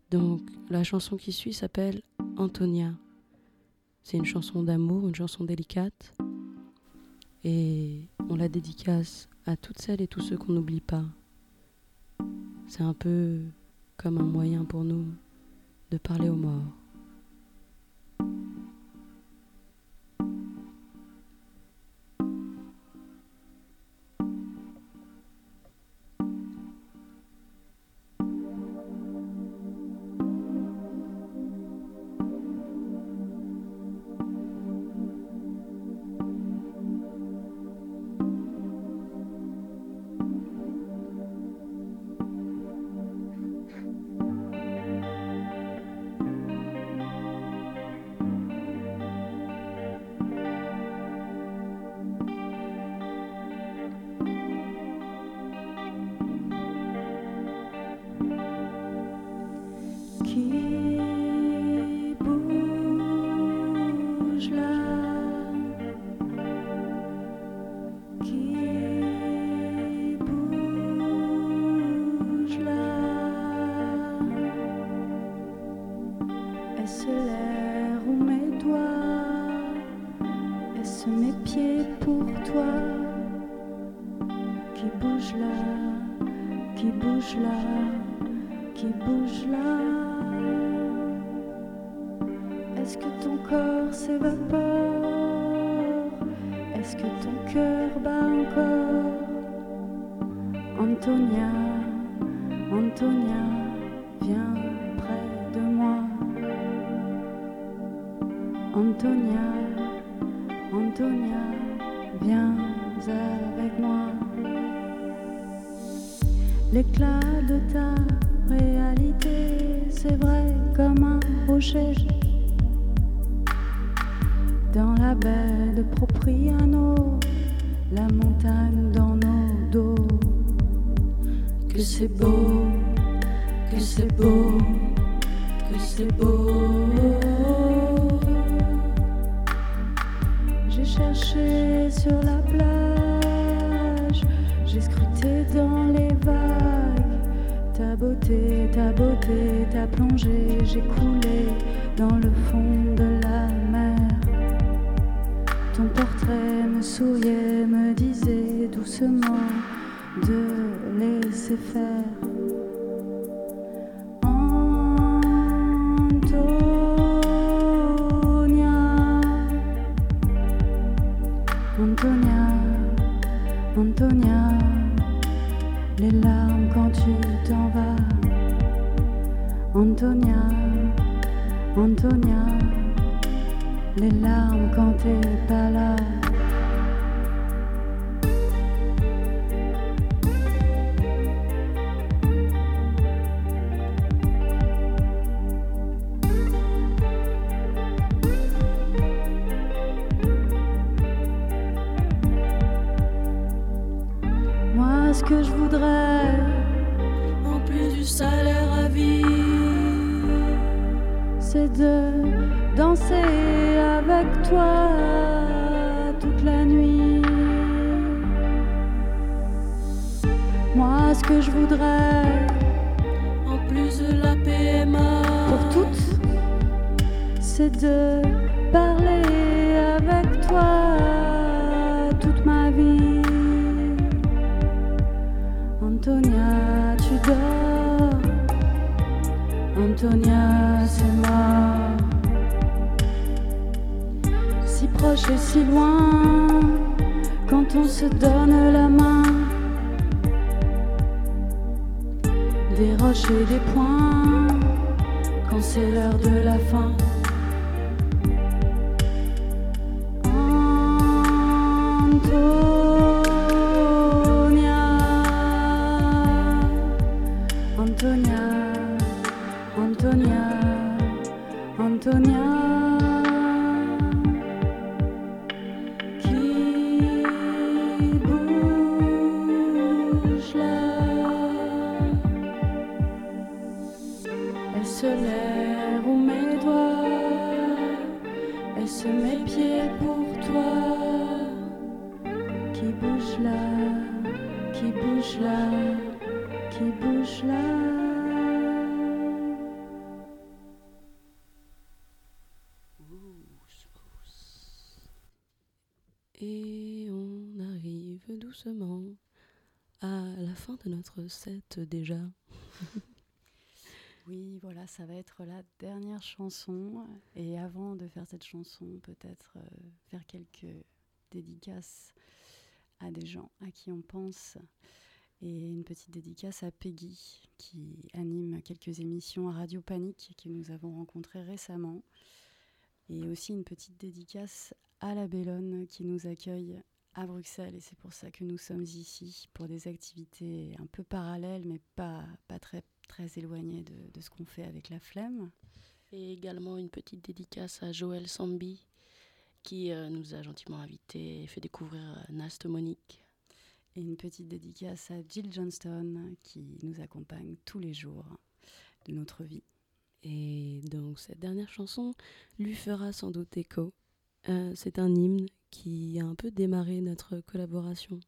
Donc, 0.10 0.42
la 0.70 0.84
chanson 0.84 1.18
qui 1.18 1.34
suit 1.34 1.54
s'appelle 1.54 2.02
Antonia. 2.38 2.94
C'est 4.04 4.18
une 4.18 4.26
chanson 4.26 4.64
d'amour, 4.64 5.08
une 5.08 5.16
chanson 5.16 5.44
délicate. 5.44 6.14
Et 7.44 8.08
on 8.30 8.36
la 8.36 8.48
dédicace 8.48 9.28
à 9.46 9.58
toutes 9.58 9.80
celles 9.80 10.02
et 10.02 10.08
tous 10.08 10.22
ceux 10.22 10.38
qu'on 10.38 10.54
n'oublie 10.54 10.82
pas. 10.82 11.06
C'est 12.68 12.84
un 12.84 12.94
peu 12.94 13.40
comme 13.96 14.18
un 14.18 14.26
moyen 14.26 14.66
pour 14.66 14.84
nous 14.84 15.06
de 15.90 15.98
parler 15.98 16.30
aux 16.30 16.36
morts. 16.36 16.77
Est-ce 92.88 93.00
que 93.00 93.21
ton 93.21 93.36
corps 93.50 93.93
s'évapore? 93.93 94.62
Est-ce 96.73 96.95
que 96.95 97.10
ton 97.21 97.36
cœur 97.52 97.89
bat 98.02 98.28
encore? 98.41 99.12
Antonia, 100.80 101.52
Antonia, 102.71 103.43
viens 104.21 104.54
près 105.00 105.26
de 105.54 105.60
moi. 105.60 105.97
Antonia, 108.73 109.47
Antonia, 110.71 111.43
viens 112.21 112.56
avec 113.04 113.78
moi. 113.82 114.13
L'éclat 116.71 117.19
de 117.50 117.60
ta 117.73 117.95
réalité, 118.50 119.84
c'est 119.89 120.15
vrai 120.23 120.56
comme 120.73 121.04
un 121.04 121.19
rocher 121.52 121.93
dans 124.78 124.94
la 124.94 125.16
baie 125.16 125.74
de 125.76 125.82
Propriano, 125.82 126.94
la 127.92 128.08
montagne 128.13 128.92
dans 128.94 129.16
nos 129.16 129.72
dos. 129.72 129.96
Que 131.68 131.80
c'est 131.80 132.08
beau, 132.08 132.62
que 133.72 133.80
c'est 133.80 134.16
beau, 134.16 134.60
que 135.68 135.80
c'est 135.80 136.16
beau. 136.20 136.46
J'ai 140.70 140.86
cherché 140.86 141.90
sur 141.90 142.22
la 142.22 142.38
plage, 142.52 144.22
j'ai 144.68 144.82
scruté 144.82 145.44
dans 145.56 145.88
les 145.88 146.13
vagues. 146.24 147.02
Ta 147.76 147.96
beauté, 147.96 148.70
ta 148.72 148.92
beauté, 148.92 149.66
ta 149.72 149.88
plongée, 149.88 150.60
j'ai 150.66 150.82
coulé 150.82 151.48
dans 151.98 152.16
le 152.18 152.32
fond 152.52 152.94
de 152.96 153.20
la 153.24 153.27
ton 155.78 155.88
portrait 155.90 156.63
me 156.76 156.82
souriait, 156.82 157.63
me 157.68 157.94
disait 157.94 158.68
doucement 158.74 159.46
de 160.26 160.42
laisser 160.98 161.56
faire. 161.56 162.04
Antonia, 171.80 172.48
Antonia, 173.78 174.58
les 176.00 176.10
larmes 176.10 176.70
quand 176.74 176.90
tu 176.90 177.12
t'en 177.48 177.70
vas. 177.70 177.96
Antonia, 179.76 180.42
Antonia 181.76 182.57
les 184.00 184.12
larmes 184.12 184.70
quand 184.76 184.94
t'es 184.98 185.28
pas 185.48 185.70
là. 185.72 185.96
Moi, 204.76 205.14
ce 205.14 205.24
que 205.24 205.42
je 205.42 205.52
voudrais, 205.52 206.36
en 207.46 207.60
plus 207.66 207.96
du 207.96 208.04
salaire 208.04 208.72
à 208.86 208.88
vie, 208.90 209.24
c'est 211.40 211.72
de 211.74 212.76
danser 212.76 213.57
avec 213.98 214.28
toi 214.44 214.90
toute 216.20 216.44
la 216.44 216.66
nuit. 216.66 217.22
Moi, 220.76 221.14
ce 221.14 221.24
que 221.24 221.42
je 221.42 221.50
voudrais, 221.52 222.48
en 223.48 223.58
plus 223.68 224.00
de 224.00 224.22
la 224.22 224.36
PMA, 224.36 225.22
pour 225.50 225.70
toutes, 225.74 226.04
c'est 227.40 227.72
de 227.82 228.22
parler 228.72 229.24
avec 230.00 230.48
toi 230.48 230.98
toute 232.20 232.46
ma 232.46 232.70
vie. 232.70 233.22
Antonia, 235.82 236.96
tu 236.98 237.16
dors. 237.28 238.20
Antonia, 239.76 240.86
c'est 240.86 241.14
moi 241.24 242.07
si 244.78 244.86
proche 244.90 245.28
et 245.34 245.38
si 245.38 245.63
loin, 245.63 246.48
quand 247.50 247.68
on 247.76 247.84
se 247.84 248.06
donne 248.06 248.72
la 248.72 248.88
main, 248.88 249.24
des 252.78 252.94
roches 253.02 253.26
et 253.32 253.46
des 253.52 253.62
points 253.74 254.48
quand 255.50 255.62
c'est 255.62 255.90
l'heure 255.90 256.20
de 256.20 256.36
la 256.50 256.60
fin. 256.70 256.92
Antonia, 267.80 268.44
Antonia, 269.76 270.46
Antonia. 271.80 272.47
Mes 289.17 289.43
pieds 289.45 289.89
pour 289.99 290.25
toi. 290.45 290.73
Qui 292.73 292.89
bouge 292.99 293.39
là, 293.41 293.62
qui 294.73 294.91
bouge 294.91 295.39
là, 295.39 295.60
qui 296.71 296.84
bouge 296.99 297.43
là. 297.43 297.97
Et 306.39 307.08
on 307.10 307.60
arrive 307.73 308.21
doucement 308.38 309.01
à 310.01 310.21
la 310.38 310.53
fin 310.53 310.77
de 310.86 310.89
notre 310.91 311.27
set 311.27 311.80
déjà. 311.80 312.19
Oui, 314.28 314.60
voilà, 314.62 314.86
ça 314.88 315.06
va 315.06 315.13
être 315.13 315.46
la 315.46 315.63
dernière 315.80 316.22
chanson. 316.22 317.08
Et 317.36 317.58
avant 317.58 317.96
de 317.96 318.10
faire 318.10 318.28
cette 318.28 318.44
chanson, 318.44 319.00
peut-être 319.02 319.54
euh, 319.56 319.62
faire 320.08 320.26
quelques 320.26 320.76
dédicaces 321.32 322.13
à 323.00 323.10
des 323.10 323.26
gens 323.26 323.50
à 323.62 323.72
qui 323.72 323.90
on 323.90 324.02
pense. 324.02 324.58
Et 325.42 325.70
une 325.70 325.86
petite 325.86 326.12
dédicace 326.12 326.63
à 326.63 326.72
Peggy, 326.72 327.48
qui 327.58 328.10
anime 328.13 328.62
quelques 328.63 329.00
émissions 329.00 329.48
à 329.48 329.54
Radio 329.54 329.82
Panique 329.82 330.34
que 330.44 330.50
nous 330.50 330.72
avons 330.72 330.94
rencontrées 330.94 331.44
récemment. 331.44 332.04
Et 333.08 333.30
aussi 333.30 333.54
une 333.54 333.63
petite 333.63 333.98
dédicace 333.98 334.74
à 335.00 335.16
la 335.16 335.28
Bellone 335.28 335.88
qui 335.88 336.04
nous 336.04 336.28
accueille 336.28 336.82
à 337.17 337.25
Bruxelles. 337.25 337.75
Et 337.75 337.82
c'est 337.82 337.97
pour 337.97 338.13
ça 338.13 338.32
que 338.32 338.43
nous 338.43 338.58
sommes 338.58 338.84
ici, 338.84 339.49
pour 339.53 339.67
des 339.67 339.88
activités 339.88 340.75
un 340.80 340.86
peu 340.86 341.03
parallèles, 341.03 341.65
mais 341.65 341.82
pas, 341.95 342.23
pas 342.47 342.60
très, 342.60 342.84
très 343.10 343.27
éloignées 343.38 343.84
de, 343.84 344.12
de 344.13 344.21
ce 344.21 344.30
qu'on 344.30 344.45
fait 344.45 344.63
avec 344.63 344.89
la 344.89 344.99
flemme. 344.99 345.49
Et 346.13 346.32
également 346.32 346.77
une 346.77 346.89
petite 346.89 347.25
dédicace 347.25 347.84
à 347.84 347.91
Joël 347.91 348.30
Sambi 348.30 348.88
qui 349.63 349.91
euh, 349.91 350.10
nous 350.10 350.34
a 350.34 350.41
gentiment 350.41 350.77
invités 350.77 351.43
et 351.43 351.47
fait 351.47 351.60
découvrir 351.60 352.01
euh, 352.01 352.34
Nast 352.34 352.65
Monique. 352.67 353.21
Et 353.95 354.01
une 354.01 354.15
petite 354.15 354.47
dédicace 354.47 355.12
à 355.12 355.15
Jill 355.27 355.51
Johnston 355.51 356.36
qui 356.43 356.77
nous 356.84 357.01
accompagne 357.01 357.56
tous 357.65 357.80
les 357.80 357.93
jours 357.93 358.25
de 359.06 359.12
notre 359.12 359.43
vie. 359.43 359.63
Et 360.23 360.82
donc 360.91 361.19
cette 361.19 361.39
dernière 361.39 361.69
chanson 361.69 362.13
lui 362.60 362.75
fera 362.75 363.12
sans 363.12 363.32
doute 363.32 363.58
écho. 363.58 363.91
Euh, 364.49 364.71
c'est 364.75 364.99
un 364.99 365.13
hymne 365.13 365.47
qui 365.69 366.19
a 366.19 366.25
un 366.25 366.36
peu 366.36 366.51
démarré 366.51 367.01
notre 367.01 367.39
collaboration. 367.41 368.19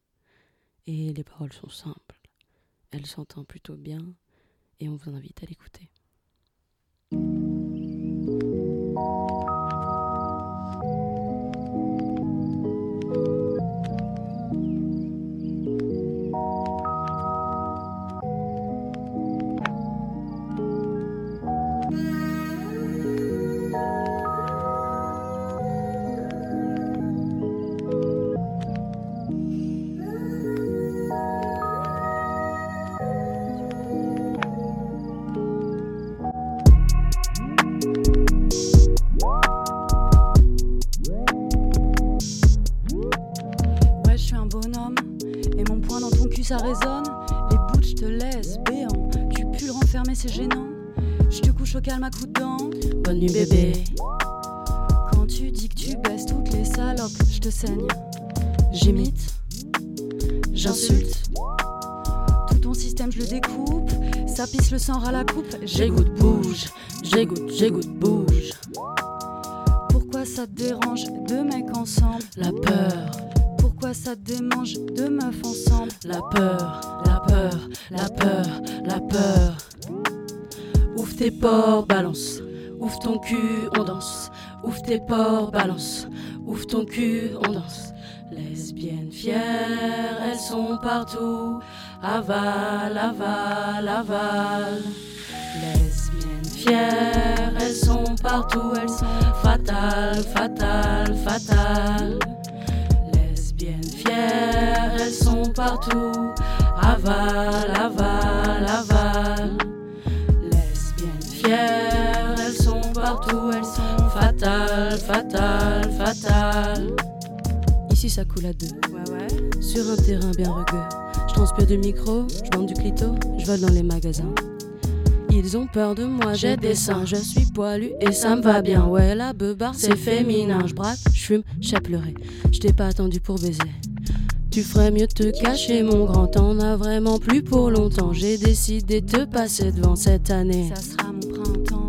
Et 0.86 1.12
les 1.12 1.24
paroles 1.24 1.52
sont 1.52 1.68
simples. 1.68 2.20
Elle 2.90 3.06
s'entend 3.06 3.44
plutôt 3.44 3.76
bien 3.76 4.14
et 4.80 4.88
on 4.88 4.96
vous 4.96 5.14
invite 5.14 5.42
à 5.42 5.46
l'écouter. 5.46 5.90
Résonne. 46.60 47.04
Les 47.50 47.56
bouts, 47.56 47.82
je 47.82 47.94
te 47.94 48.04
laisse 48.04 48.58
béant. 48.68 49.08
Tu 49.34 49.44
pues 49.46 49.66
le 49.66 49.72
renfermer, 49.72 50.14
c'est 50.14 50.32
gênant. 50.32 50.66
Je 51.30 51.40
te 51.40 51.50
couche 51.50 51.76
au 51.76 51.80
calme 51.80 52.04
à 52.04 52.10
coups 52.10 52.28
de 52.28 52.40
dents. 52.40 52.70
Bonne 53.04 53.18
nuit 53.18 53.32
bébé. 53.32 53.84
Quand 55.12 55.26
tu 55.26 55.50
dis 55.50 55.68
que 55.68 55.74
tu 55.74 55.96
baisses 55.96 56.26
toutes 56.26 56.52
les 56.52 56.64
salopes, 56.64 57.10
je 57.30 57.38
te 57.40 57.50
saigne. 57.50 57.86
J'imite. 58.72 59.34
J'insulte. 60.52 61.30
Tout 62.48 62.58
ton 62.58 62.74
système, 62.74 63.12
je 63.12 63.20
le 63.20 63.26
découpe. 63.26 63.90
Ça 64.26 64.46
pisse 64.46 64.70
le 64.70 64.78
sang 64.78 65.02
à 65.04 65.12
la 65.12 65.24
coupe. 65.24 65.56
J'égoutte, 65.62 66.12
bouge. 66.18 66.66
J'égoutte, 67.02 67.50
j'égoutte, 67.50 67.88
bouge. 67.88 68.50
Pourquoi 69.88 70.24
ça 70.24 70.46
te 70.46 70.52
dérange 70.52 71.04
deux 71.28 71.44
mecs 71.44 71.76
ensemble? 71.76 72.24
La 72.36 72.52
peur. 72.52 73.29
Pourquoi 73.80 73.94
ça 73.94 74.14
démange 74.14 74.74
deux 74.94 75.08
meufs 75.08 75.42
ensemble 75.42 75.90
La 76.04 76.20
peur, 76.30 77.02
la 77.06 77.20
peur, 77.20 77.68
la 77.90 78.10
peur, 78.10 78.46
la 78.84 79.00
peur. 79.00 79.56
Ouvre 80.98 81.16
tes 81.16 81.30
pores, 81.30 81.86
balance. 81.86 82.42
Ouvre 82.78 82.98
ton 82.98 83.18
cul, 83.18 83.70
on 83.78 83.84
danse. 83.84 84.30
Ouvre 84.62 84.82
tes 84.82 84.98
pores, 84.98 85.50
balance. 85.50 86.06
Ouvre 86.44 86.66
ton 86.66 86.84
cul, 86.84 87.30
on 87.38 87.52
danse. 87.52 87.94
Lesbiennes 88.30 89.10
fières, 89.10 90.20
elles 90.30 90.38
sont 90.38 90.76
partout. 90.82 91.60
Aval, 92.02 92.98
aval, 92.98 93.88
aval. 93.88 94.82
Lesbiennes 95.62 96.44
fières, 96.54 97.54
elles 97.58 97.74
sont 97.74 98.14
partout. 98.22 98.74
Elles 98.78 98.90
sont 98.90 99.06
fatales, 99.42 100.22
fatales, 100.34 101.16
fatales. 101.24 102.29
Elles 104.98 105.12
sont 105.12 105.42
partout. 105.54 106.12
Aval, 106.80 107.72
aval, 107.74 108.66
aval. 108.66 109.50
Lesbiennes 110.42 111.22
fières, 111.30 112.34
elles 112.44 112.54
sont 112.54 112.80
partout. 112.92 113.50
Elles 113.52 113.64
sont 113.64 114.08
fatales, 114.08 114.98
fatales, 114.98 115.90
fatales. 115.92 116.90
Ici 117.92 118.08
ça 118.08 118.24
coule 118.24 118.46
à 118.46 118.52
deux. 118.52 118.66
Ouais, 118.92 119.10
ouais. 119.12 119.60
Sur 119.60 119.90
un 119.90 119.96
terrain 119.96 120.30
bien 120.36 120.52
rugueux. 120.52 120.88
Je 121.28 121.34
transpire 121.34 121.66
du 121.66 121.78
micro, 121.78 122.26
je 122.28 122.56
vends 122.56 122.64
du 122.64 122.74
clito, 122.74 123.14
je 123.38 123.46
vole 123.46 123.60
dans 123.60 123.70
les 123.70 123.82
magasins. 123.82 124.34
Ils 125.30 125.56
ont 125.56 125.66
peur 125.66 125.94
de 125.94 126.04
moi, 126.04 126.34
j'ai 126.34 126.56
des 126.56 126.74
seins, 126.74 127.04
je 127.04 127.16
suis 127.16 127.46
poilu 127.46 127.92
et 128.00 128.12
ça 128.12 128.34
me 128.34 128.42
va 128.42 128.62
bien. 128.62 128.84
Ouais, 128.86 129.14
la 129.14 129.32
beubar, 129.32 129.74
c'est 129.76 129.96
féminin. 129.96 130.66
Je 130.66 130.74
braque, 130.74 130.98
je 131.14 131.20
fume, 131.20 131.42
j'ai 131.60 131.78
pleuré. 131.78 132.14
Je 132.52 132.58
t'ai 132.58 132.72
pas 132.72 132.86
attendu 132.86 133.20
pour 133.20 133.36
baiser. 133.36 133.58
Tu 134.50 134.64
ferais 134.64 134.90
mieux 134.90 135.06
de 135.06 135.12
te 135.12 135.40
cacher, 135.42 135.82
mon 135.82 136.04
grand. 136.06 136.26
T'en 136.26 136.58
as 136.58 136.76
vraiment 136.76 137.18
plus 137.18 137.42
pour 137.42 137.70
longtemps. 137.70 138.12
J'ai 138.12 138.36
décidé 138.36 139.00
de 139.00 139.06
te 139.06 139.24
passer 139.24 139.70
devant 139.70 139.94
cette 139.94 140.30
année. 140.30 140.72
Ça 140.74 140.82
sera 140.82 141.12
mon 141.12 141.20
printemps. 141.20 141.88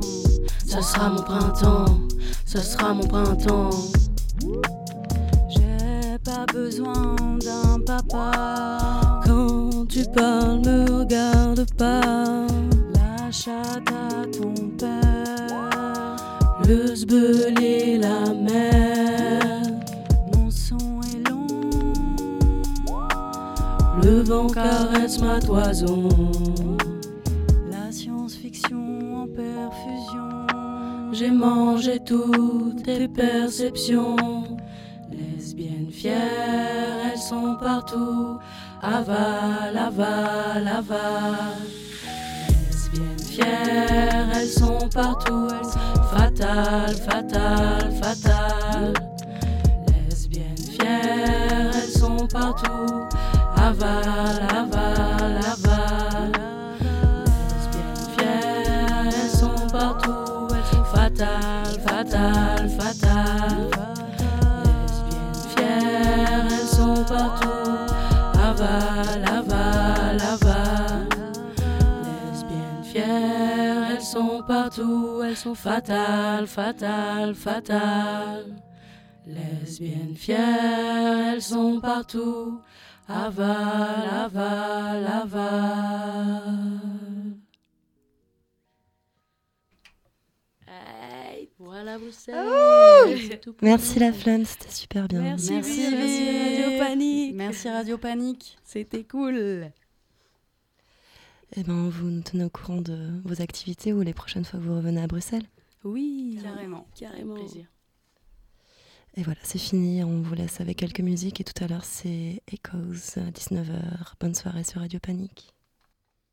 Ça 0.71 0.82
sera 0.82 1.10
mon 1.10 1.21
printemps, 1.21 1.86
ça 2.45 2.62
sera 2.62 2.93
mon 2.93 3.06
printemps. 3.06 3.71
J'ai 5.50 6.17
pas 6.24 6.45
besoin 6.54 7.15
d'un 7.41 7.80
papa. 7.80 9.19
Quand 9.26 9.86
tu 9.89 10.06
parles, 10.15 10.62
me 10.62 11.00
regarde 11.00 11.65
pas. 11.78 12.47
La 12.93 13.32
chatte 13.32 13.89
à 13.89 14.26
ton 14.28 14.54
père. 14.78 16.15
Le 16.65 17.62
et 17.62 17.97
la 17.97 18.34
mer. 18.34 18.81
Le 24.21 24.27
vent 24.27 24.45
caresse 24.45 25.19
ma 25.19 25.39
toison. 25.39 26.07
La 27.71 27.91
science-fiction 27.91 29.23
en 29.23 29.25
perfusion. 29.25 30.45
J'ai 31.12 31.31
mangé 31.31 31.97
toutes 32.05 32.84
tes 32.84 33.07
perceptions. 33.07 34.15
Lesbiennes 35.12 35.89
fières, 35.89 36.19
elles 37.12 37.17
sont 37.17 37.57
partout. 37.60 38.38
Aval, 38.84 39.75
aval, 39.75 40.67
aval. 40.67 41.57
Lesbiennes 42.69 43.27
fières, 43.27 44.27
elles 44.36 44.47
sont 44.47 44.88
partout. 44.93 45.47
Elles 45.49 45.65
sont 45.65 46.03
fatales, 46.15 46.95
fatales, 46.95 47.91
fatales. 47.99 48.93
Lesbiennes 49.88 50.57
fières, 50.57 51.71
elles 51.73 51.99
sont 51.99 52.27
partout. 52.27 53.17
Aval, 53.62 54.39
aval, 54.60 55.38
aval. 55.54 56.32
Lesbiennes 57.26 58.08
fières, 58.17 59.06
elles 59.06 59.30
sont 59.30 59.67
partout. 59.71 60.47
Elles 60.56 60.69
sont 60.76 60.84
fatales, 60.84 61.80
fatales, 61.88 62.69
fatales. 62.80 63.69
Lesbiennes 64.65 65.45
fières, 65.56 66.47
elles 66.50 66.67
sont 66.67 67.04
partout. 67.06 67.71
Aval, 68.50 69.24
aval, 69.26 70.17
aval. 70.34 71.08
Lesbiennes 72.04 72.84
fières, 72.84 73.91
elles 73.91 74.02
sont 74.02 74.41
partout. 74.47 75.21
Elles 75.24 75.38
sont 75.38 75.56
fatales, 75.56 76.47
fatales, 76.47 77.36
fatales. 77.36 78.56
Lesbiennes 79.28 80.15
fières, 80.15 81.34
elles 81.36 81.41
sont 81.43 81.80
partout. 81.80 82.60
Aval, 83.13 84.10
aval, 84.26 85.06
aval. 85.06 86.71
Voilà 91.60 91.97
Bruxelles. 92.00 93.39
Merci 93.62 94.00
la 94.00 94.12
flamme, 94.12 94.45
c'était 94.45 94.71
super 94.71 95.08
bien. 95.08 95.21
Merci. 95.21 95.54
Radio 95.54 96.78
Panique. 96.80 97.36
Merci 97.36 97.69
Radio 97.69 97.97
Panique. 97.97 98.58
C'était 98.63 99.04
cool. 99.04 99.71
Eh 101.56 101.63
ben, 101.63 101.89
vous 101.89 102.08
nous 102.08 102.21
tenez 102.21 102.45
au 102.45 102.50
courant 102.50 102.82
de 102.82 103.12
vos 103.26 103.41
activités 103.41 103.93
ou 103.93 104.02
les 104.02 104.13
prochaines 104.13 104.45
fois 104.45 104.60
que 104.60 104.65
vous 104.65 104.76
revenez 104.76 105.02
à 105.02 105.08
Bruxelles. 105.08 105.45
Oui, 105.84 106.39
carrément. 106.41 106.88
Carrément. 106.95 107.36
Plaisir. 107.36 107.65
Et 109.17 109.24
voilà, 109.24 109.39
c'est 109.43 109.60
fini. 109.60 110.04
On 110.04 110.21
vous 110.21 110.36
laisse 110.36 110.62
avec 110.62 110.78
quelques 110.78 111.02
musiques 111.02 111.41
et 111.41 111.43
tout 111.43 111.63
à 111.63 111.67
l'heure 111.67 111.84
c'est 111.84 112.41
Echoes 112.47 113.19
à 113.19 113.30
19h. 113.32 114.13
Bonne 114.19 114.36
soirée 114.36 114.63
sur 114.63 114.80
Radio 114.82 115.00
Panique. 115.00 115.54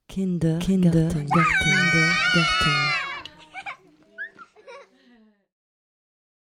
Kinder, 0.09 0.59
Kinder, 0.61 1.09
Garten, 1.09 1.27
Garten. 1.27 3.08